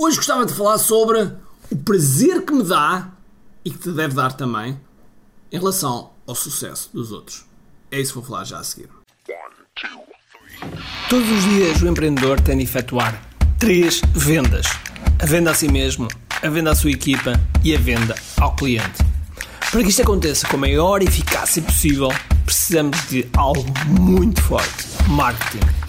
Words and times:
Hoje 0.00 0.16
gostava 0.16 0.46
de 0.46 0.54
falar 0.54 0.78
sobre 0.78 1.32
o 1.72 1.76
prazer 1.76 2.42
que 2.42 2.52
me 2.52 2.62
dá 2.62 3.10
e 3.64 3.70
que 3.72 3.78
te 3.78 3.90
deve 3.90 4.14
dar 4.14 4.32
também 4.32 4.78
em 5.50 5.58
relação 5.58 6.10
ao 6.24 6.36
sucesso 6.36 6.88
dos 6.94 7.10
outros. 7.10 7.44
É 7.90 8.00
isso 8.00 8.12
que 8.12 8.20
vou 8.20 8.28
falar 8.28 8.44
já 8.44 8.60
a 8.60 8.62
seguir. 8.62 8.88
Todos 11.10 11.28
os 11.28 11.42
dias 11.42 11.82
o 11.82 11.88
empreendedor 11.88 12.40
tem 12.40 12.58
de 12.58 12.62
efetuar 12.62 13.20
três 13.58 14.00
vendas: 14.14 14.66
a 15.20 15.26
venda 15.26 15.50
a 15.50 15.54
si 15.54 15.66
mesmo, 15.66 16.06
a 16.30 16.48
venda 16.48 16.70
à 16.70 16.76
sua 16.76 16.92
equipa 16.92 17.32
e 17.64 17.74
a 17.74 17.78
venda 17.80 18.14
ao 18.36 18.54
cliente. 18.54 19.04
Para 19.72 19.82
que 19.82 19.88
isto 19.88 20.02
aconteça 20.02 20.46
com 20.46 20.58
a 20.58 20.60
maior 20.60 21.02
eficácia 21.02 21.60
possível, 21.60 22.10
precisamos 22.44 22.96
de 23.08 23.28
algo 23.36 23.64
muito 23.88 24.40
forte: 24.42 24.86
marketing. 25.08 25.77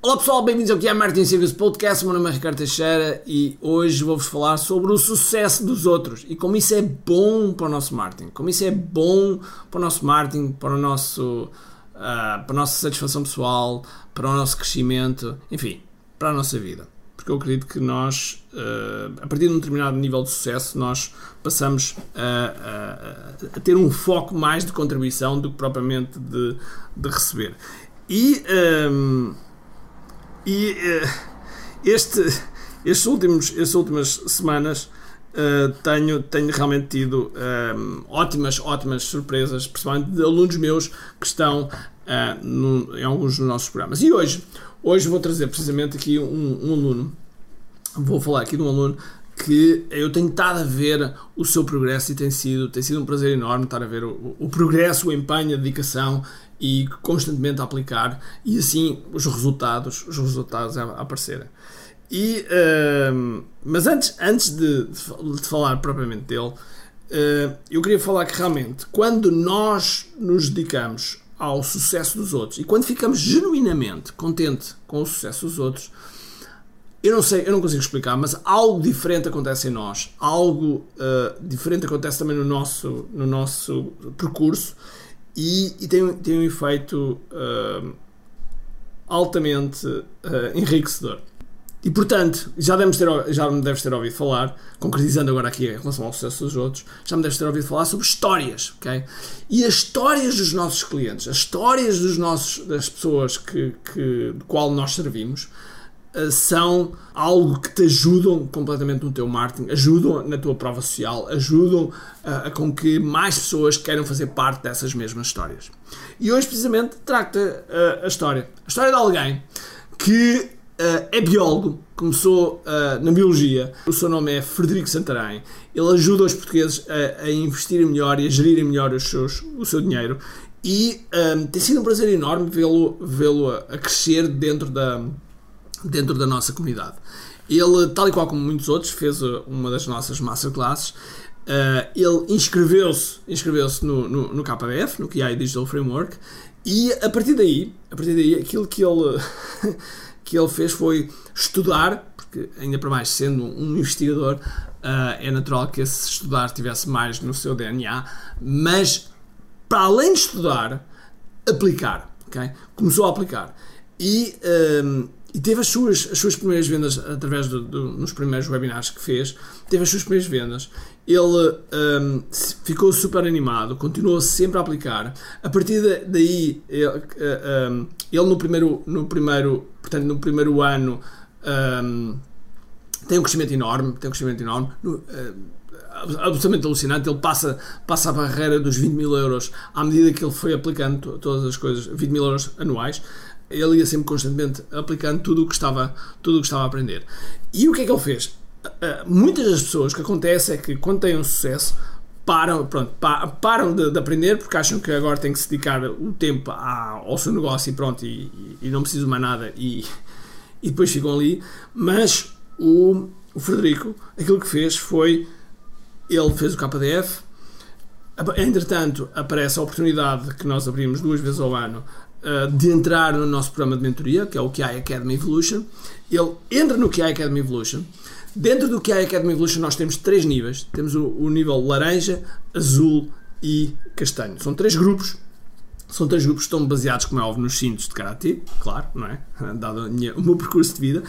Olá 0.00 0.16
pessoal, 0.16 0.44
bem-vindos 0.44 0.70
ao 0.70 0.78
QI 0.78 0.94
Marketing 0.94 1.24
Secrets 1.24 1.52
Podcast. 1.52 2.04
O 2.04 2.08
meu 2.08 2.16
nome 2.16 2.30
é 2.30 2.34
Ricardo 2.34 2.56
Teixeira 2.56 3.20
e 3.26 3.58
hoje 3.60 4.04
vou-vos 4.04 4.28
falar 4.28 4.56
sobre 4.56 4.92
o 4.92 4.96
sucesso 4.96 5.66
dos 5.66 5.86
outros 5.86 6.24
e 6.28 6.36
como 6.36 6.54
isso 6.54 6.72
é 6.72 6.80
bom 6.80 7.52
para 7.52 7.66
o 7.66 7.68
nosso 7.68 7.96
marketing, 7.96 8.30
como 8.30 8.48
isso 8.48 8.62
é 8.62 8.70
bom 8.70 9.40
para 9.68 9.78
o 9.78 9.82
nosso 9.82 10.06
marketing, 10.06 10.52
para 10.52 10.74
o 10.74 10.78
nosso, 10.78 11.50
uh, 11.96 12.44
para 12.44 12.46
a 12.48 12.52
nossa 12.52 12.80
satisfação 12.80 13.24
pessoal, 13.24 13.82
para 14.14 14.30
o 14.30 14.36
nosso 14.36 14.56
crescimento, 14.56 15.36
enfim, 15.50 15.82
para 16.16 16.30
a 16.30 16.32
nossa 16.32 16.60
vida. 16.60 16.86
Porque 17.16 17.32
eu 17.32 17.36
acredito 17.36 17.66
que 17.66 17.80
nós, 17.80 18.46
uh, 18.52 19.12
a 19.20 19.26
partir 19.26 19.48
de 19.48 19.52
um 19.52 19.58
determinado 19.58 19.96
nível 19.96 20.22
de 20.22 20.30
sucesso, 20.30 20.78
nós 20.78 21.12
passamos 21.42 21.96
a, 22.14 23.34
a, 23.42 23.56
a 23.56 23.60
ter 23.60 23.76
um 23.76 23.90
foco 23.90 24.32
mais 24.32 24.64
de 24.64 24.70
contribuição 24.70 25.40
do 25.40 25.50
que 25.50 25.56
propriamente 25.56 26.20
de, 26.20 26.56
de 26.96 27.08
receber. 27.08 27.56
E, 28.08 28.44
um, 28.48 29.34
ehm, 29.34 29.47
e 30.48 30.72
uh, 30.72 31.08
este, 31.84 32.20
estes 32.84 33.06
últimos, 33.06 33.50
estas 33.50 33.74
últimas 33.74 34.08
semanas 34.26 34.90
Uh, 35.28 35.70
tenho, 35.84 36.22
tenho 36.22 36.50
realmente 36.50 36.86
tido 36.88 37.30
um, 37.30 37.38
ehm, 37.38 38.04
ótimas, 38.08 38.58
ótimas 38.58 39.04
surpresas, 39.04 39.68
principalmente 39.68 40.10
de 40.10 40.22
alunos 40.22 40.56
meus 40.56 40.88
que 40.88 41.26
estão 41.26 41.64
uh, 41.68 42.44
no, 42.44 42.98
em 42.98 43.04
alguns 43.04 43.36
dos 43.36 43.46
nossos 43.46 43.68
programas. 43.68 44.02
E 44.02 44.10
hoje 44.10 44.42
Hoje 44.82 45.08
vou 45.08 45.18
trazer 45.18 45.48
precisamente 45.48 45.96
aqui 45.96 46.18
um, 46.20 46.70
um 46.70 46.72
aluno, 46.72 47.12
vou 47.96 48.20
falar 48.20 48.42
aqui 48.42 48.56
de 48.56 48.62
um 48.62 48.68
aluno 48.68 48.96
que 49.38 49.86
eu 49.90 50.10
tenho 50.10 50.28
estado 50.28 50.60
a 50.60 50.64
ver 50.64 51.14
o 51.36 51.44
seu 51.44 51.64
progresso 51.64 52.12
e 52.12 52.14
tem 52.14 52.30
sido, 52.30 52.68
tem 52.68 52.82
sido 52.82 53.00
um 53.00 53.06
prazer 53.06 53.32
enorme 53.32 53.64
estar 53.64 53.82
a 53.82 53.86
ver 53.86 54.04
o, 54.04 54.36
o 54.38 54.48
progresso, 54.48 55.08
o 55.08 55.12
empenho, 55.12 55.54
a 55.54 55.58
dedicação 55.58 56.22
e 56.60 56.88
constantemente 57.02 57.60
a 57.60 57.64
aplicar 57.64 58.20
e 58.44 58.58
assim 58.58 59.02
os 59.12 59.24
resultados, 59.24 60.06
os 60.06 60.18
resultados 60.18 60.76
a, 60.76 60.84
a 60.84 61.00
aparecerem. 61.02 61.48
E, 62.10 62.44
uh, 62.50 63.44
mas 63.64 63.86
antes, 63.86 64.16
antes 64.20 64.50
de, 64.50 64.84
de, 64.84 65.48
falar 65.48 65.76
propriamente 65.76 66.22
dele, 66.22 66.48
uh, 66.48 67.56
eu 67.70 67.82
queria 67.82 68.00
falar 68.00 68.24
que 68.24 68.36
realmente 68.36 68.86
quando 68.86 69.30
nós 69.30 70.06
nos 70.18 70.48
dedicamos 70.48 71.18
ao 71.38 71.62
sucesso 71.62 72.18
dos 72.18 72.34
outros. 72.34 72.58
E 72.58 72.64
quando 72.64 72.84
ficamos 72.84 73.18
genuinamente 73.18 74.12
contente 74.12 74.74
com 74.86 75.02
o 75.02 75.06
sucesso 75.06 75.46
dos 75.46 75.58
outros, 75.58 75.90
eu 77.02 77.14
não 77.14 77.22
sei, 77.22 77.44
eu 77.46 77.52
não 77.52 77.60
consigo 77.60 77.80
explicar, 77.80 78.16
mas 78.16 78.40
algo 78.44 78.80
diferente 78.80 79.28
acontece 79.28 79.68
em 79.68 79.70
nós, 79.70 80.14
algo 80.18 80.84
uh, 80.96 81.34
diferente 81.40 81.86
acontece 81.86 82.18
também 82.18 82.36
no 82.36 82.44
nosso, 82.44 83.08
no 83.12 83.26
nosso 83.26 83.92
percurso 84.16 84.74
e, 85.36 85.74
e 85.80 85.86
tem, 85.86 86.12
tem 86.14 86.38
um 86.38 86.42
efeito 86.42 87.20
uh, 87.30 87.94
altamente 89.06 89.86
uh, 89.86 90.04
enriquecedor. 90.54 91.20
E 91.84 91.90
portanto, 91.90 92.52
já, 92.58 92.74
devemos 92.74 92.96
ter, 92.96 93.08
já 93.32 93.48
me 93.48 93.62
deves 93.62 93.80
ter 93.82 93.94
ouvido 93.94 94.12
falar, 94.12 94.56
concretizando 94.80 95.30
agora 95.30 95.46
aqui 95.46 95.66
em 95.66 95.78
relação 95.78 96.06
ao 96.06 96.12
sucesso 96.12 96.44
dos 96.44 96.56
outros, 96.56 96.84
já 97.04 97.16
me 97.16 97.22
deves 97.22 97.38
ter 97.38 97.44
ouvido 97.44 97.64
falar 97.64 97.84
sobre 97.84 98.04
histórias, 98.04 98.74
ok? 98.78 99.04
E 99.48 99.64
as 99.64 99.74
histórias 99.74 100.36
dos 100.36 100.52
nossos 100.52 100.82
clientes, 100.82 101.28
as 101.28 101.36
histórias 101.36 102.00
dos 102.00 102.18
nossos, 102.18 102.66
das 102.66 102.88
pessoas 102.88 103.38
que, 103.38 103.76
que, 103.94 104.32
de 104.36 104.44
qual 104.48 104.72
nós 104.72 104.96
servimos, 104.96 105.48
são 106.30 106.92
algo 107.14 107.60
que 107.60 107.74
te 107.74 107.82
ajudam 107.82 108.46
completamente 108.46 109.04
no 109.04 109.10
teu 109.10 109.26
marketing, 109.26 109.70
ajudam 109.70 110.26
na 110.26 110.38
tua 110.38 110.54
prova 110.54 110.80
social, 110.80 111.28
ajudam 111.28 111.90
eh, 112.24 112.42
a 112.44 112.50
com 112.50 112.72
que 112.72 112.98
mais 112.98 113.36
pessoas 113.38 113.76
queiram 113.76 114.04
fazer 114.04 114.28
parte 114.28 114.62
dessas 114.62 114.94
mesmas 114.94 115.26
histórias. 115.26 115.70
E 116.20 116.30
hoje, 116.30 116.46
precisamente, 116.46 116.96
trago-te 117.04 117.38
eh, 117.38 118.00
a 118.02 118.06
história. 118.06 118.48
A 118.64 118.68
história 118.68 118.90
de 118.90 118.96
alguém 118.96 119.42
que 119.98 120.50
Uh, 120.80 121.08
é 121.10 121.20
biólogo, 121.20 121.82
começou 121.96 122.62
uh, 122.64 123.04
na 123.04 123.10
biologia. 123.10 123.72
O 123.84 123.92
seu 123.92 124.08
nome 124.08 124.32
é 124.32 124.40
Frederico 124.40 124.88
Santarém. 124.88 125.42
Ele 125.74 125.88
ajuda 125.88 126.22
os 126.22 126.32
portugueses 126.32 126.86
a, 126.88 127.24
a 127.24 127.30
investirem 127.32 127.84
melhor 127.84 128.20
e 128.20 128.28
a 128.28 128.30
gerirem 128.30 128.62
melhor 128.62 128.94
os 128.94 129.02
seus, 129.02 129.42
o 129.58 129.64
seu 129.64 129.80
dinheiro. 129.80 130.18
E 130.62 131.00
um, 131.36 131.46
tem 131.46 131.60
sido 131.60 131.80
um 131.80 131.82
prazer 131.82 132.08
enorme 132.08 132.48
vê-lo 132.48 132.96
vê, 133.00 133.26
-lo, 133.26 133.50
a 133.68 133.76
crescer 133.76 134.28
dentro 134.28 134.68
da, 134.68 135.00
dentro 135.84 136.14
da 136.14 136.26
nossa 136.26 136.52
comunidade. 136.52 136.96
Ele, 137.48 137.88
tal 137.94 138.08
e 138.08 138.12
qual 138.12 138.26
como 138.26 138.40
muitos 138.40 138.68
outros, 138.68 138.92
fez 138.92 139.22
uma 139.22 139.70
das 139.70 139.86
nossas 139.86 140.20
masterclasses. 140.20 140.90
Uh, 140.90 141.88
ele 141.96 142.34
inscreveu-se 142.34 143.20
inscreveu 143.26 143.66
no, 143.82 144.06
no, 144.06 144.34
no 144.34 144.44
KDF, 144.44 145.00
no 145.00 145.08
QI 145.08 145.34
Digital 145.34 145.64
Framework, 145.64 146.16
e 146.64 146.92
a 146.92 147.08
partir 147.08 147.32
daí, 147.32 147.72
a 147.90 147.96
partir 147.96 148.14
daí 148.14 148.34
aquilo 148.34 148.66
que 148.66 148.84
ele 148.84 149.18
que 150.22 150.38
ele 150.38 150.48
fez 150.48 150.72
foi 150.72 151.08
estudar, 151.34 152.12
porque 152.14 152.50
ainda 152.60 152.78
para 152.78 152.90
mais 152.90 153.08
sendo 153.08 153.44
um 153.44 153.78
investigador, 153.78 154.34
uh, 154.34 155.16
é 155.18 155.30
natural 155.30 155.68
que 155.68 155.80
esse 155.80 156.10
estudar 156.10 156.50
tivesse 156.50 156.86
mais 156.86 157.20
no 157.20 157.32
seu 157.32 157.54
DNA, 157.54 158.04
mas 158.42 159.08
para 159.66 159.80
além 159.80 160.12
de 160.12 160.18
estudar, 160.20 160.86
aplicar. 161.48 162.14
Okay? 162.26 162.50
Começou 162.74 163.06
a 163.06 163.10
aplicar. 163.10 163.56
E, 163.98 164.36
um, 164.84 165.08
e 165.32 165.40
teve 165.40 165.60
as 165.60 165.68
suas, 165.68 166.08
as 166.10 166.18
suas 166.18 166.34
primeiras 166.34 166.66
vendas 166.66 166.98
através 166.98 167.48
do, 167.48 167.60
do, 167.60 167.92
nos 167.92 168.12
primeiros 168.12 168.48
webinars 168.48 168.90
que 168.90 169.00
fez, 169.00 169.36
teve 169.68 169.82
as 169.82 169.90
suas 169.90 170.02
primeiras 170.02 170.26
vendas. 170.26 170.70
Ele 171.06 171.18
um, 171.20 172.22
ficou 172.64 172.92
super 172.92 173.26
animado, 173.26 173.76
continuou 173.76 174.20
sempre 174.20 174.58
a 174.58 174.62
aplicar. 174.62 175.12
A 175.42 175.50
partir 175.50 176.04
daí, 176.06 176.62
ele, 176.68 176.86
uh, 176.86 177.02
um, 177.70 177.88
ele 178.10 178.26
no 178.26 178.38
primeiro, 178.38 178.82
no 178.86 179.06
primeiro 179.06 179.66
portanto, 179.82 180.04
no 180.04 180.18
primeiro 180.18 180.62
ano 180.62 181.00
um, 181.82 182.18
tem 183.06 183.18
um 183.18 183.22
crescimento 183.22 183.52
enorme, 183.52 183.92
tem 183.92 184.08
um 184.08 184.12
crescimento 184.12 184.42
enorme. 184.42 184.70
No, 184.82 184.96
uh, 184.96 185.58
absolutamente 186.04 186.66
alucinante. 186.66 187.08
Ele 187.08 187.18
passa, 187.18 187.58
passa 187.86 188.10
a 188.10 188.12
barreira 188.12 188.60
dos 188.60 188.76
20 188.76 188.92
mil 188.92 189.16
euros 189.16 189.50
à 189.74 189.84
medida 189.84 190.12
que 190.12 190.24
ele 190.24 190.32
foi 190.32 190.52
aplicando 190.52 191.18
todas 191.18 191.44
as 191.44 191.56
coisas, 191.56 191.86
20 191.86 192.10
mil 192.10 192.24
euros 192.24 192.50
anuais. 192.58 193.02
Ele 193.50 193.78
ia 193.78 193.86
sempre 193.86 194.06
constantemente 194.06 194.62
aplicando 194.70 195.22
tudo 195.22 195.44
o 195.44 195.48
que 195.48 195.54
estava, 195.54 195.94
tudo 196.22 196.38
o 196.38 196.40
que 196.40 196.46
estava 196.46 196.64
a 196.64 196.66
aprender. 196.66 197.04
E 197.52 197.68
o 197.68 197.72
que 197.72 197.82
é 197.82 197.84
que 197.84 197.90
ele 197.90 198.00
fez? 198.00 198.36
Uh, 198.66 199.08
muitas 199.08 199.50
das 199.50 199.62
pessoas, 199.62 199.92
o 199.92 199.96
que 199.96 200.02
acontece 200.02 200.52
é 200.52 200.56
que 200.56 200.76
quando 200.76 201.00
têm 201.00 201.16
um 201.16 201.24
sucesso, 201.24 201.74
param, 202.26 202.66
pronto, 202.66 202.92
param 203.40 203.74
de, 203.74 203.90
de, 203.90 203.98
aprender 203.98 204.36
porque 204.36 204.54
acham 204.56 204.78
que 204.78 204.92
agora 204.92 205.16
têm 205.16 205.32
que 205.32 205.38
se 205.38 205.48
dedicar 205.48 205.82
o 205.84 206.12
tempo 206.12 206.50
ao 206.50 207.16
seu 207.16 207.32
negócio 207.32 207.70
e 207.70 207.72
pronto, 207.72 208.04
e, 208.04 208.58
e 208.60 208.68
não 208.68 208.82
precisam 208.82 209.08
mais 209.08 209.22
nada 209.22 209.50
e, 209.56 209.86
e 210.62 210.68
depois 210.68 210.90
ficam 210.90 211.14
ali. 211.14 211.42
Mas 211.74 212.34
o, 212.58 213.08
o 213.34 213.40
Frederico, 213.40 213.94
aquilo 214.18 214.38
que 214.38 214.46
fez 214.46 214.76
foi 214.76 215.26
ele 216.10 216.34
fez 216.34 216.54
o 216.54 216.56
KDF. 216.58 217.22
Entretanto, 218.36 219.08
aparece 219.14 219.58
a 219.58 219.62
oportunidade 219.62 220.34
que 220.34 220.46
nós 220.46 220.66
abrimos 220.66 221.00
duas 221.00 221.20
vezes 221.20 221.38
ao 221.38 221.54
ano 221.54 221.84
eh, 222.22 222.46
de 222.48 222.70
entrar 222.70 223.12
no 223.12 223.26
nosso 223.26 223.52
programa 223.52 223.76
de 223.76 223.82
mentoria, 223.82 224.26
que 224.26 224.36
é 224.36 224.40
o 224.40 224.50
QI 224.50 224.62
Academy 224.62 225.14
Evolution. 225.14 225.62
Ele 226.10 226.32
entra 226.50 226.76
no 226.76 226.88
QI 226.88 227.02
Academy 227.02 227.40
Evolution 227.40 227.82
Dentro 228.34 228.68
do 228.68 228.76
a 228.92 229.00
Academy 229.00 229.32
Evolution, 229.32 229.60
nós 229.60 229.74
temos 229.74 229.96
três 229.96 230.24
níveis: 230.24 230.66
temos 230.72 230.94
o, 230.94 231.08
o 231.08 231.28
nível 231.28 231.58
laranja, 231.66 232.22
azul 232.54 233.10
e 233.42 233.74
castanho. 233.96 234.40
São 234.40 234.54
três 234.54 234.76
grupos 234.76 235.16
são 235.88 236.06
três 236.06 236.22
grupos 236.24 236.44
que 236.44 236.54
estão 236.54 236.66
baseados, 236.66 237.06
como 237.06 237.18
é 237.18 237.24
óbvio, 237.24 237.44
nos 237.44 237.58
cintos 237.58 237.88
de 237.88 237.94
karatê, 237.94 238.42
claro, 238.60 238.88
não 238.94 239.06
é? 239.06 239.20
Dado 239.56 239.86
o 239.86 240.22
meu 240.22 240.36
percurso 240.36 240.74
de 240.74 240.80
vida. 240.80 241.02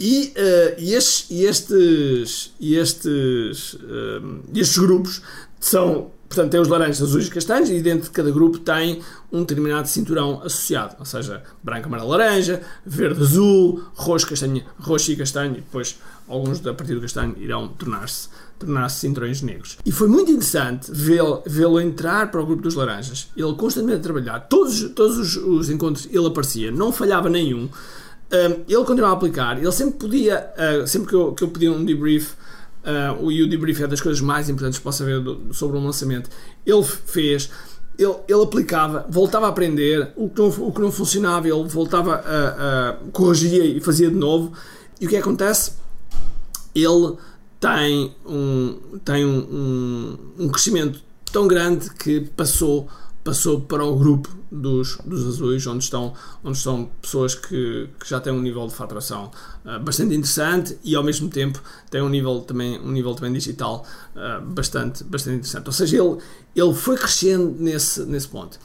E, 0.00 0.32
uh, 0.36 0.80
e, 0.80 0.94
estes, 0.94 1.30
e 1.30 1.44
estes, 1.44 2.54
e 2.58 2.74
estes, 2.74 3.74
uh, 3.74 4.40
estes 4.54 4.78
grupos 4.78 5.20
são, 5.60 6.10
portanto, 6.34 6.50
tem 6.50 6.60
os 6.60 6.68
laranjas, 6.68 7.02
azuis 7.02 7.26
e 7.26 7.30
castanhos, 7.30 7.70
e 7.70 7.80
dentro 7.80 8.04
de 8.04 8.10
cada 8.10 8.30
grupo 8.30 8.58
tem 8.58 9.02
um 9.32 9.40
determinado 9.40 9.88
cinturão 9.88 10.42
associado, 10.42 10.96
ou 10.98 11.04
seja, 11.04 11.42
branco, 11.62 11.86
amarelo, 11.86 12.08
laranja, 12.08 12.60
verde, 12.84 13.22
azul, 13.22 13.82
roxo, 13.94 14.28
castanho, 14.28 14.62
roxo 14.78 15.12
e 15.12 15.16
castanho, 15.16 15.52
e 15.52 15.56
depois 15.56 15.98
alguns 16.28 16.66
a 16.66 16.74
partir 16.74 16.94
do 16.94 17.00
castanho 17.00 17.36
irão 17.38 17.68
tornar-se 17.68 18.28
tornar-se 18.58 19.00
cinturões 19.00 19.42
negros. 19.42 19.78
E 19.84 19.90
foi 19.90 20.08
muito 20.08 20.30
interessante 20.30 20.90
vê-lo 20.90 21.42
vê 21.44 21.64
entrar 21.82 22.30
para 22.30 22.40
o 22.40 22.46
grupo 22.46 22.62
dos 22.62 22.74
laranjas, 22.74 23.28
ele 23.36 23.54
constantemente 23.54 23.98
a 23.98 24.02
trabalhar, 24.02 24.40
todos, 24.40 24.90
todos 24.90 25.18
os, 25.18 25.36
os 25.36 25.70
encontros 25.70 26.08
ele 26.10 26.26
aparecia, 26.26 26.70
não 26.70 26.92
falhava 26.92 27.28
nenhum, 27.28 27.68
um, 28.32 28.64
ele 28.68 28.84
continuava 28.84 29.14
a 29.14 29.16
aplicar, 29.16 29.58
ele 29.58 29.70
sempre 29.72 29.98
podia, 29.98 30.50
uh, 30.56 30.86
sempre 30.86 31.08
que 31.08 31.14
eu, 31.14 31.32
que 31.32 31.44
eu 31.44 31.48
pedia 31.48 31.72
um 31.72 31.84
debrief, 31.84 32.32
uh, 32.84 33.30
e 33.30 33.42
o 33.42 33.48
debrief 33.48 33.82
é 33.82 33.86
das 33.86 34.00
coisas 34.00 34.20
mais 34.20 34.48
importantes 34.48 34.78
que 34.78 34.84
possa 34.84 35.02
haver 35.02 35.20
do, 35.20 35.52
sobre 35.52 35.76
um 35.76 35.84
lançamento, 35.84 36.30
ele 36.64 36.82
fez, 36.82 37.50
ele, 37.98 38.14
ele 38.28 38.42
aplicava, 38.42 39.06
voltava 39.08 39.46
a 39.46 39.48
aprender, 39.48 40.12
o 40.16 40.28
que 40.28 40.40
não, 40.40 40.48
o 40.48 40.72
que 40.72 40.80
não 40.80 40.92
funcionava, 40.92 41.48
ele 41.48 41.64
voltava 41.64 42.14
a, 42.14 42.90
a 42.90 42.92
corrigia 43.12 43.64
e 43.64 43.80
fazia 43.80 44.08
de 44.08 44.16
novo, 44.16 44.52
e 45.00 45.06
o 45.06 45.08
que 45.08 45.16
acontece? 45.16 45.72
Ele 46.74 47.16
tem 47.60 48.14
um, 48.26 48.78
tem 49.04 49.24
um, 49.24 49.38
um, 49.38 50.18
um 50.44 50.48
crescimento 50.48 51.00
tão 51.32 51.48
grande 51.48 51.90
que 51.90 52.20
passou 52.36 52.88
passou 53.24 53.62
para 53.62 53.82
o 53.82 53.96
grupo 53.96 54.28
dos, 54.52 54.98
dos 54.98 55.26
azuis, 55.26 55.66
onde 55.66 55.82
estão, 55.82 56.12
onde 56.44 56.58
estão 56.58 56.90
pessoas 57.00 57.34
que, 57.34 57.88
que 57.98 58.08
já 58.08 58.20
têm 58.20 58.32
um 58.32 58.42
nível 58.42 58.66
de 58.66 58.74
faturação 58.74 59.30
uh, 59.64 59.80
bastante 59.80 60.14
interessante 60.14 60.78
e 60.84 60.94
ao 60.94 61.02
mesmo 61.02 61.28
tempo 61.30 61.60
têm 61.90 62.02
um 62.02 62.08
nível 62.10 62.42
também, 62.42 62.78
um 62.78 62.92
nível 62.92 63.14
também 63.14 63.32
digital 63.32 63.86
uh, 64.14 64.44
bastante, 64.44 65.02
bastante 65.04 65.36
interessante. 65.36 65.66
Ou 65.66 65.72
seja, 65.72 65.96
ele, 65.96 66.18
ele 66.54 66.74
foi 66.74 66.96
crescendo 66.96 67.56
nesse, 67.58 68.04
nesse 68.04 68.28
ponto. 68.28 68.58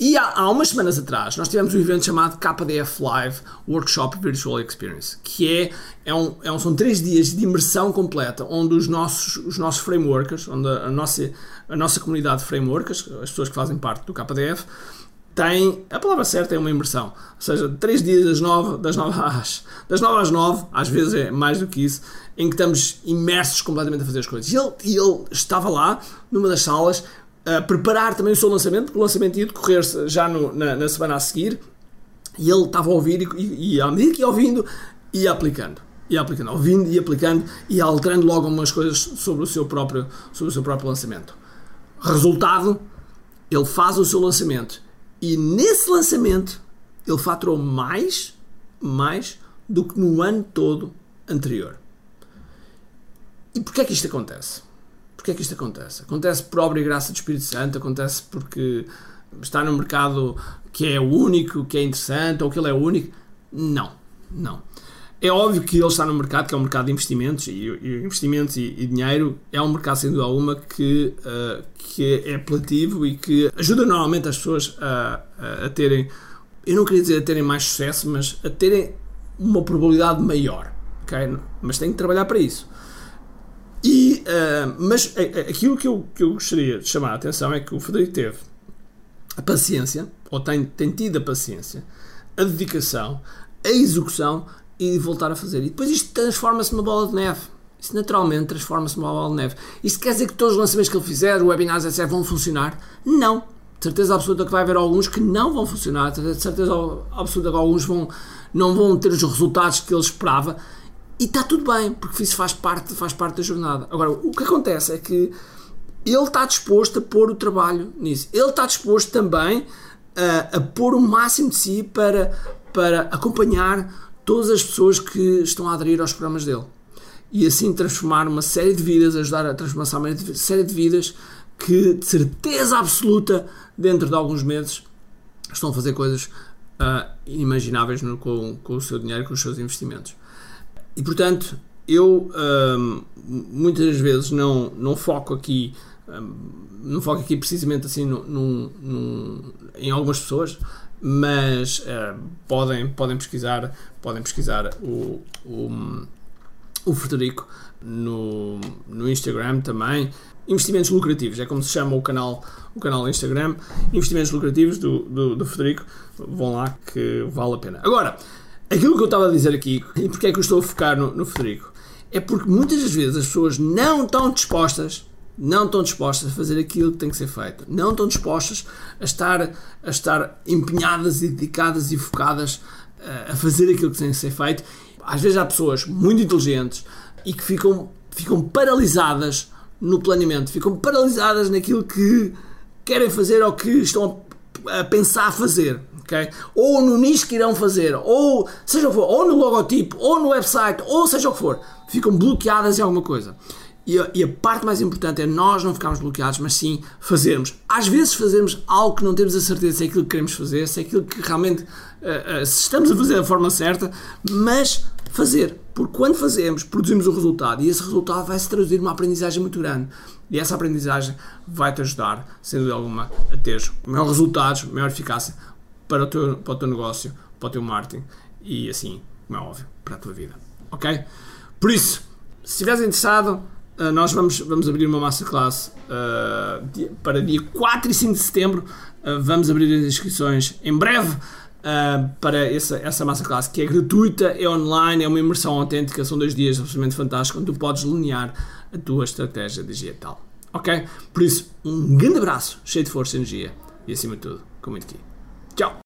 E 0.00 0.16
há, 0.16 0.32
há, 0.36 0.50
umas 0.50 0.68
semanas 0.68 0.96
atrás 0.96 1.36
nós 1.36 1.48
tivemos 1.48 1.74
um 1.74 1.80
evento 1.80 2.04
chamado 2.04 2.38
KDF 2.38 3.02
Live 3.02 3.40
Workshop 3.66 4.16
Virtual 4.20 4.60
Experience, 4.60 5.16
que 5.24 5.52
é, 5.52 5.72
é, 6.04 6.14
um, 6.14 6.36
é 6.44 6.52
um, 6.52 6.58
são 6.58 6.74
três 6.74 7.02
dias 7.02 7.34
de 7.34 7.42
imersão 7.42 7.90
completa, 7.90 8.46
onde 8.48 8.74
os 8.74 8.86
nossos, 8.86 9.36
os 9.38 9.58
nossos 9.58 9.80
frameworkers, 9.80 10.46
onde 10.46 10.68
a, 10.68 10.86
a 10.86 10.90
nossa, 10.90 11.32
a 11.68 11.76
nossa 11.76 11.98
comunidade 11.98 12.42
de 12.42 12.46
frameworkers, 12.46 13.08
as 13.20 13.30
pessoas 13.30 13.48
que 13.48 13.56
fazem 13.56 13.76
parte 13.76 14.06
do 14.06 14.14
KDF, 14.14 14.64
tem, 15.34 15.84
a 15.90 15.98
palavra 16.00 16.24
certa 16.24 16.54
é 16.54 16.58
uma 16.58 16.70
imersão, 16.70 17.06
ou 17.06 17.40
seja, 17.40 17.68
três 17.68 18.02
dias 18.02 18.24
das 18.24 18.40
nove, 18.40 18.78
das 18.78 18.96
nove 18.96 19.20
às, 19.20 19.64
das 19.88 20.00
nove 20.00 20.20
às 20.20 20.30
nove, 20.30 20.64
às 20.72 20.88
vezes 20.88 21.14
é 21.14 21.30
mais 21.30 21.60
do 21.60 21.66
que 21.66 21.84
isso, 21.84 22.02
em 22.36 22.48
que 22.48 22.54
estamos 22.54 23.00
imersos 23.04 23.62
completamente 23.62 24.02
a 24.02 24.04
fazer 24.04 24.20
as 24.20 24.26
coisas. 24.26 24.52
E 24.52 24.56
ele, 24.56 24.72
ele 24.82 25.24
estava 25.30 25.68
lá, 25.68 26.00
numa 26.30 26.48
das 26.48 26.62
salas, 26.62 27.04
preparar 27.66 28.14
também 28.14 28.32
o 28.32 28.36
seu 28.36 28.48
lançamento, 28.48 28.86
porque 28.86 28.98
o 28.98 29.02
lançamento 29.02 29.38
ia 29.38 29.46
decorrer 29.46 29.82
já 30.08 30.28
no, 30.28 30.52
na, 30.54 30.76
na, 30.76 30.88
semana 30.88 31.14
a 31.14 31.20
seguir, 31.20 31.58
e 32.38 32.50
ele 32.50 32.64
estava 32.64 32.90
a 32.90 32.92
ouvir 32.92 33.22
e, 33.22 33.28
e, 33.36 33.74
e 33.76 33.80
à 33.80 33.90
medida 33.90 34.14
que 34.14 34.20
ia 34.20 34.26
ouvindo, 34.26 34.64
ia 35.12 35.32
aplicando. 35.32 35.80
Ia 36.10 36.22
aplicando, 36.22 36.50
ouvindo 36.50 36.90
e 36.90 36.98
aplicando 36.98 37.44
e 37.68 37.80
alterando 37.80 38.26
logo 38.26 38.46
algumas 38.46 38.72
coisas 38.72 38.98
sobre 38.98 39.44
o 39.44 39.46
seu 39.46 39.66
próprio, 39.66 40.06
sobre 40.32 40.50
o 40.50 40.52
seu 40.52 40.62
próprio 40.62 40.88
lançamento. 40.88 41.36
Resultado, 42.00 42.80
ele 43.50 43.64
faz 43.64 43.98
o 43.98 44.04
seu 44.04 44.20
lançamento 44.20 44.82
e 45.20 45.36
nesse 45.36 45.90
lançamento 45.90 46.60
ele 47.06 47.18
faturou 47.18 47.58
mais, 47.58 48.34
mais 48.80 49.38
do 49.68 49.84
que 49.84 49.98
no 49.98 50.22
ano 50.22 50.42
todo 50.42 50.92
anterior. 51.28 51.78
E 53.54 53.60
porquê 53.60 53.82
é 53.82 53.84
que 53.84 53.92
isto 53.92 54.06
acontece? 54.06 54.62
Porquê 55.28 55.32
é 55.32 55.34
que 55.34 55.42
isto 55.42 55.54
acontece? 55.54 56.02
Acontece 56.02 56.42
por 56.42 56.60
obra 56.60 56.80
e 56.80 56.84
graça 56.84 57.12
do 57.12 57.16
Espírito 57.16 57.44
Santo, 57.44 57.76
acontece 57.76 58.22
porque 58.30 58.86
está 59.42 59.62
no 59.62 59.74
mercado 59.74 60.34
que 60.72 60.90
é 60.90 60.98
único, 60.98 61.66
que 61.66 61.76
é 61.76 61.82
interessante, 61.82 62.42
ou 62.42 62.50
que 62.50 62.58
ele 62.58 62.70
é 62.70 62.72
único? 62.72 63.14
Não, 63.52 63.92
não. 64.30 64.62
É 65.20 65.30
óbvio 65.30 65.62
que 65.64 65.76
ele 65.76 65.86
está 65.86 66.06
no 66.06 66.14
mercado 66.14 66.48
que 66.48 66.54
é 66.54 66.56
um 66.56 66.62
mercado 66.62 66.86
de 66.86 66.92
investimentos 66.92 67.46
e, 67.46 67.50
e 67.50 68.04
investimentos 68.04 68.56
e, 68.56 68.74
e, 68.78 68.86
dinheiro 68.86 69.38
é 69.52 69.60
um 69.60 69.70
mercado 69.70 69.96
sem 69.96 70.10
dúvida 70.10 70.24
alguma 70.24 70.56
que, 70.56 71.12
uh, 71.18 71.62
que 71.76 72.22
é 72.24 72.36
apelativo 72.36 73.04
e 73.04 73.18
que 73.18 73.52
ajuda 73.54 73.84
normalmente 73.84 74.28
as 74.28 74.38
pessoas 74.38 74.78
a, 74.80 75.20
a, 75.38 75.66
a, 75.66 75.68
terem, 75.68 76.08
eu 76.64 76.74
não 76.74 76.86
queria 76.86 77.02
dizer 77.02 77.18
a 77.18 77.22
terem 77.22 77.42
mais 77.42 77.64
sucesso, 77.64 78.08
mas 78.08 78.40
a 78.42 78.48
terem 78.48 78.94
uma 79.38 79.60
probabilidade 79.60 80.22
maior, 80.22 80.72
ok? 81.02 81.36
Mas 81.60 81.76
tem 81.76 81.90
que 81.90 81.98
trabalhar 81.98 82.24
para 82.24 82.38
isso. 82.38 82.66
E, 83.82 84.17
uh, 84.28 84.74
mas 84.78 85.14
aquilo 85.48 85.76
que 85.76 85.88
eu, 85.88 86.06
que 86.14 86.22
eu 86.22 86.34
gostaria 86.34 86.78
de 86.78 86.88
chamar 86.88 87.12
a 87.12 87.14
atenção 87.14 87.52
é 87.52 87.60
que 87.60 87.74
o 87.74 87.80
Frederico 87.80 88.12
teve 88.12 88.36
a 89.36 89.42
paciência, 89.42 90.10
ou 90.30 90.40
tem, 90.40 90.64
tem 90.64 90.90
tido 90.90 91.18
a 91.18 91.20
paciência, 91.20 91.84
a 92.36 92.42
dedicação, 92.44 93.20
a 93.64 93.68
execução 93.68 94.46
e 94.78 94.98
voltar 94.98 95.30
a 95.30 95.36
fazer. 95.36 95.58
E 95.58 95.70
depois 95.70 95.90
isto 95.90 96.12
transforma-se 96.12 96.72
numa 96.72 96.82
bola 96.82 97.06
de 97.06 97.14
neve. 97.14 97.40
Isso 97.80 97.94
naturalmente 97.94 98.46
transforma-se 98.46 98.98
numa 98.98 99.12
bola 99.12 99.30
de 99.30 99.36
neve. 99.36 99.54
Isto 99.82 100.00
quer 100.00 100.12
dizer 100.12 100.26
que 100.26 100.34
todos 100.34 100.54
os 100.54 100.58
lançamentos 100.58 100.90
que 100.90 100.96
ele 100.96 101.04
fizer, 101.04 101.40
webinars, 101.42 101.84
etc., 101.84 102.06
vão 102.06 102.24
funcionar? 102.24 102.78
Não. 103.04 103.44
De 103.78 103.84
certeza 103.84 104.16
absoluta 104.16 104.44
que 104.44 104.50
vai 104.50 104.62
haver 104.62 104.74
alguns 104.74 105.06
que 105.06 105.20
não 105.20 105.54
vão 105.54 105.64
funcionar. 105.64 106.10
De 106.10 106.34
certeza 106.34 106.74
absoluta 107.12 107.50
que 107.50 107.56
alguns 107.56 107.84
vão, 107.84 108.08
não 108.52 108.74
vão 108.74 108.96
ter 108.96 109.08
os 109.08 109.22
resultados 109.22 109.78
que 109.80 109.94
ele 109.94 110.00
esperava. 110.00 110.56
E 111.18 111.24
está 111.24 111.42
tudo 111.42 111.70
bem, 111.70 111.92
porque 111.92 112.22
isso 112.22 112.36
faz 112.36 112.52
parte, 112.52 112.94
faz 112.94 113.12
parte 113.12 113.38
da 113.38 113.42
jornada. 113.42 113.88
Agora, 113.90 114.10
o 114.10 114.30
que 114.30 114.44
acontece 114.44 114.92
é 114.92 114.98
que 114.98 115.32
ele 116.06 116.24
está 116.24 116.46
disposto 116.46 117.00
a 117.00 117.02
pôr 117.02 117.30
o 117.30 117.34
trabalho 117.34 117.92
nisso. 117.98 118.28
Ele 118.32 118.48
está 118.50 118.66
disposto 118.66 119.10
também 119.10 119.66
a, 120.16 120.56
a 120.56 120.60
pôr 120.60 120.94
o 120.94 121.00
máximo 121.00 121.50
de 121.50 121.56
si 121.56 121.82
para, 121.82 122.32
para 122.72 123.02
acompanhar 123.02 124.12
todas 124.24 124.50
as 124.50 124.62
pessoas 124.62 125.00
que 125.00 125.40
estão 125.40 125.68
a 125.68 125.74
aderir 125.74 126.00
aos 126.00 126.12
programas 126.12 126.44
dele. 126.44 126.64
E 127.32 127.46
assim 127.46 127.72
transformar 127.72 128.26
uma 128.28 128.42
série 128.42 128.74
de 128.74 128.82
vidas, 128.82 129.16
ajudar 129.16 129.44
a 129.44 129.54
transformar 129.54 129.98
uma 129.98 130.16
série 130.34 130.64
de 130.64 130.74
vidas 130.74 131.14
que, 131.58 131.94
de 131.94 132.06
certeza 132.06 132.78
absoluta, 132.78 133.46
dentro 133.76 134.08
de 134.08 134.14
alguns 134.14 134.42
meses, 134.42 134.82
estão 135.52 135.70
a 135.70 135.74
fazer 135.74 135.92
coisas 135.92 136.30
uh, 136.80 137.10
inimagináveis 137.26 138.02
no, 138.02 138.16
com, 138.16 138.56
com 138.62 138.76
o 138.76 138.80
seu 138.80 138.98
dinheiro, 138.98 139.24
com 139.24 139.34
os 139.34 139.40
seus 139.40 139.58
investimentos. 139.58 140.14
E 140.98 141.02
portanto, 141.02 141.56
eu 141.86 142.28
um, 142.36 143.02
muitas 143.24 144.00
vezes 144.00 144.32
não, 144.32 144.70
não 144.70 144.96
foco 144.96 145.32
aqui 145.32 145.72
um, 146.08 146.34
não 146.82 147.00
foco 147.00 147.20
aqui 147.20 147.36
precisamente 147.36 147.86
assim 147.86 148.04
no, 148.04 148.24
no, 148.24 149.54
em 149.76 149.92
algumas 149.92 150.18
pessoas 150.18 150.58
mas 151.00 151.78
uh, 151.78 152.18
podem, 152.48 152.88
podem 152.88 153.16
pesquisar 153.16 153.72
podem 154.02 154.20
pesquisar 154.24 154.70
o, 154.82 155.22
o, 155.46 156.06
o 156.84 156.94
Frederico 156.96 157.46
no, 157.80 158.60
no 158.88 159.08
Instagram 159.08 159.60
também. 159.60 160.10
Investimentos 160.48 160.90
lucrativos 160.90 161.38
é 161.38 161.46
como 161.46 161.62
se 161.62 161.70
chama 161.70 161.94
o 161.94 162.02
canal 162.02 162.42
o 162.74 162.80
canal 162.80 163.02
do 163.02 163.08
Instagram. 163.08 163.54
Investimentos 163.92 164.32
lucrativos 164.32 164.78
do, 164.78 165.00
do, 165.04 165.36
do 165.36 165.46
Frederico. 165.46 165.84
Vão 166.16 166.54
lá 166.54 166.76
que 166.92 167.24
vale 167.30 167.54
a 167.54 167.58
pena. 167.58 167.80
Agora 167.84 168.16
aquilo 168.70 168.96
que 168.96 169.02
eu 169.02 169.06
estava 169.06 169.28
a 169.28 169.30
dizer 169.30 169.54
aqui 169.54 169.84
e 169.96 170.08
porque 170.08 170.26
é 170.26 170.32
que 170.32 170.38
eu 170.38 170.42
estou 170.42 170.58
a 170.58 170.62
focar 170.62 170.96
no, 170.96 171.14
no 171.14 171.24
Frederico 171.24 171.72
é 172.10 172.20
porque 172.20 172.48
muitas 172.48 172.82
das 172.82 172.92
vezes 172.92 173.16
as 173.16 173.26
pessoas 173.26 173.58
não 173.58 174.04
estão 174.04 174.30
dispostas 174.30 175.08
não 175.38 175.66
estão 175.66 175.82
dispostas 175.82 176.30
a 176.30 176.34
fazer 176.34 176.58
aquilo 176.58 176.90
que 176.92 176.98
tem 176.98 177.08
que 177.08 177.16
ser 177.16 177.28
feito, 177.28 177.64
não 177.68 177.92
estão 177.92 178.08
dispostas 178.08 178.66
a 179.00 179.04
estar, 179.04 179.40
a 179.82 179.90
estar 179.90 180.42
empenhadas 180.46 181.22
e 181.22 181.28
dedicadas 181.28 181.92
e 181.92 181.96
focadas 181.96 182.60
a, 183.00 183.04
eh, 183.04 183.32
a 183.32 183.36
fazer 183.36 183.72
aquilo 183.72 183.92
que 183.92 183.98
tem 183.98 184.10
que 184.10 184.16
ser 184.16 184.32
feito. 184.32 184.64
Às 185.00 185.20
vezes 185.20 185.38
há 185.38 185.46
pessoas 185.46 185.86
muito 185.86 186.20
inteligentes 186.20 186.84
e 187.24 187.32
que 187.32 187.42
ficam, 187.42 187.88
ficam 188.10 188.42
paralisadas 188.42 189.52
no 189.80 190.00
planeamento, 190.00 190.50
ficam 190.50 190.76
paralisadas 190.76 191.48
naquilo 191.48 191.84
que 191.84 192.32
querem 192.84 193.08
fazer 193.08 193.40
ou 193.42 193.52
que 193.52 193.70
estão 193.70 194.22
a 194.66 194.82
pensar 194.82 195.32
fazer. 195.32 195.80
Okay? 196.08 196.30
Ou 196.54 196.80
no 196.80 196.96
nicho 196.96 197.28
que 197.28 197.34
irão 197.34 197.54
fazer, 197.54 197.94
ou 197.94 198.48
seja 198.64 198.88
o 198.88 198.90
que 198.90 198.96
for, 198.96 199.04
ou 199.04 199.28
no 199.28 199.36
logotipo, 199.36 199.94
ou 199.98 200.18
no 200.18 200.28
website, 200.30 200.82
ou 200.86 201.06
seja 201.06 201.28
o 201.28 201.32
que 201.32 201.38
for, 201.38 201.60
ficam 201.86 202.16
bloqueadas 202.16 202.78
em 202.78 202.82
alguma 202.82 203.02
coisa. 203.02 203.36
E 203.86 203.98
a, 203.98 204.10
e 204.14 204.22
a, 204.22 204.28
parte 204.28 204.66
mais 204.66 204.82
importante 204.82 205.22
é 205.22 205.26
nós 205.26 205.64
não 205.64 205.72
ficarmos 205.72 205.98
bloqueados, 205.98 206.38
mas 206.40 206.54
sim 206.54 206.82
fazermos. 207.00 207.54
Às 207.66 207.88
vezes 207.88 208.12
fazermos 208.12 208.62
algo 208.66 208.96
que 208.96 209.04
não 209.04 209.14
temos 209.14 209.34
a 209.34 209.40
certeza 209.40 209.78
se 209.78 209.84
é 209.84 209.86
aquilo 209.86 210.02
que 210.04 210.10
queremos 210.10 210.32
fazer, 210.32 210.68
se 210.68 210.80
é 210.80 210.82
aquilo 210.82 211.04
que 211.04 211.22
realmente 211.22 211.62
uh, 211.62 212.42
uh, 212.42 212.46
se 212.46 212.60
estamos 212.60 212.90
a 212.90 212.96
fazer 212.96 213.16
da 213.16 213.24
forma 213.24 213.48
certa, 213.48 213.90
mas 214.30 214.84
fazer. 215.10 215.58
Porque 215.72 215.96
quando 215.96 216.16
fazemos, 216.16 216.64
produzimos 216.64 217.06
o 217.06 217.12
resultado 217.12 217.62
e 217.62 217.68
esse 217.68 217.82
resultado 217.82 218.26
vai 218.26 218.38
se 218.38 218.48
traduzir 218.48 218.76
numa 218.76 218.92
aprendizagem 218.92 219.40
muito 219.40 219.58
grande. 219.58 219.88
E 220.30 220.38
essa 220.38 220.54
aprendizagem 220.54 221.16
vai 221.46 221.72
te 221.72 221.80
ajudar, 221.80 222.38
sem 222.42 222.58
dúvida 222.58 222.74
alguma, 222.74 223.10
a 223.32 223.36
ter 223.38 223.62
maiores 223.86 224.12
resultados, 224.12 224.64
maior 224.64 224.88
eficácia 224.88 225.34
para 225.88 226.04
o 226.04 226.06
teu, 226.06 226.36
para 226.36 226.52
o 226.52 226.56
teu 226.56 226.68
negócio, 226.68 227.12
para 227.40 227.46
o 227.46 227.50
teu 227.50 227.62
marketing 227.62 228.04
e 228.42 228.68
assim, 228.68 229.00
como 229.26 229.38
é 229.38 229.42
óbvio, 229.42 229.66
para 229.84 229.94
a 229.96 229.98
tua 229.98 230.12
vida. 230.12 230.34
ok? 230.70 231.00
Por 231.58 231.70
isso, 231.70 232.02
se 232.44 232.52
estiveres 232.52 232.80
interessado, 232.80 233.42
uh, 233.78 233.92
nós 233.92 234.12
vamos, 234.12 234.38
vamos 234.40 234.68
abrir 234.68 234.86
uma 234.86 235.00
masterclass 235.00 235.72
uh, 235.88 236.94
para 237.02 237.20
dia 237.20 237.42
4 237.42 237.90
e 237.90 237.94
5 237.94 238.12
de 238.12 238.18
setembro. 238.18 238.64
Uh, 239.02 239.20
vamos 239.20 239.50
abrir 239.50 239.72
as 239.74 239.84
inscrições 239.84 240.58
em 240.62 240.76
breve. 240.76 241.16
Uh, 241.58 242.08
para 242.20 242.46
essa, 242.46 242.76
essa 242.76 243.04
masterclass 243.04 243.48
que 243.48 243.60
é 243.60 243.66
gratuita, 243.66 244.26
é 244.26 244.48
online, 244.48 245.02
é 245.02 245.08
uma 245.08 245.18
imersão 245.18 245.58
autêntica, 245.58 246.04
são 246.04 246.16
dois 246.16 246.32
dias 246.32 246.58
absolutamente 246.58 246.94
fantásticos 246.94 247.42
onde 247.42 247.52
tu 247.52 247.58
podes 247.58 247.82
delinear 247.82 248.32
a 248.72 248.78
tua 248.78 249.04
estratégia 249.04 249.64
digital. 249.64 250.24
Ok? 250.52 250.84
Por 251.12 251.22
isso, 251.22 251.50
um 251.64 251.96
grande 251.96 252.18
abraço, 252.18 252.60
cheio 252.64 252.84
de 252.84 252.90
força 252.90 253.16
e 253.16 253.18
energia 253.18 253.52
e 253.86 253.92
acima 253.92 254.14
de 254.14 254.22
tudo, 254.22 254.40
com 254.62 254.70
muito 254.70 254.84
aqui. 254.84 254.96
Tchau! 255.56 255.76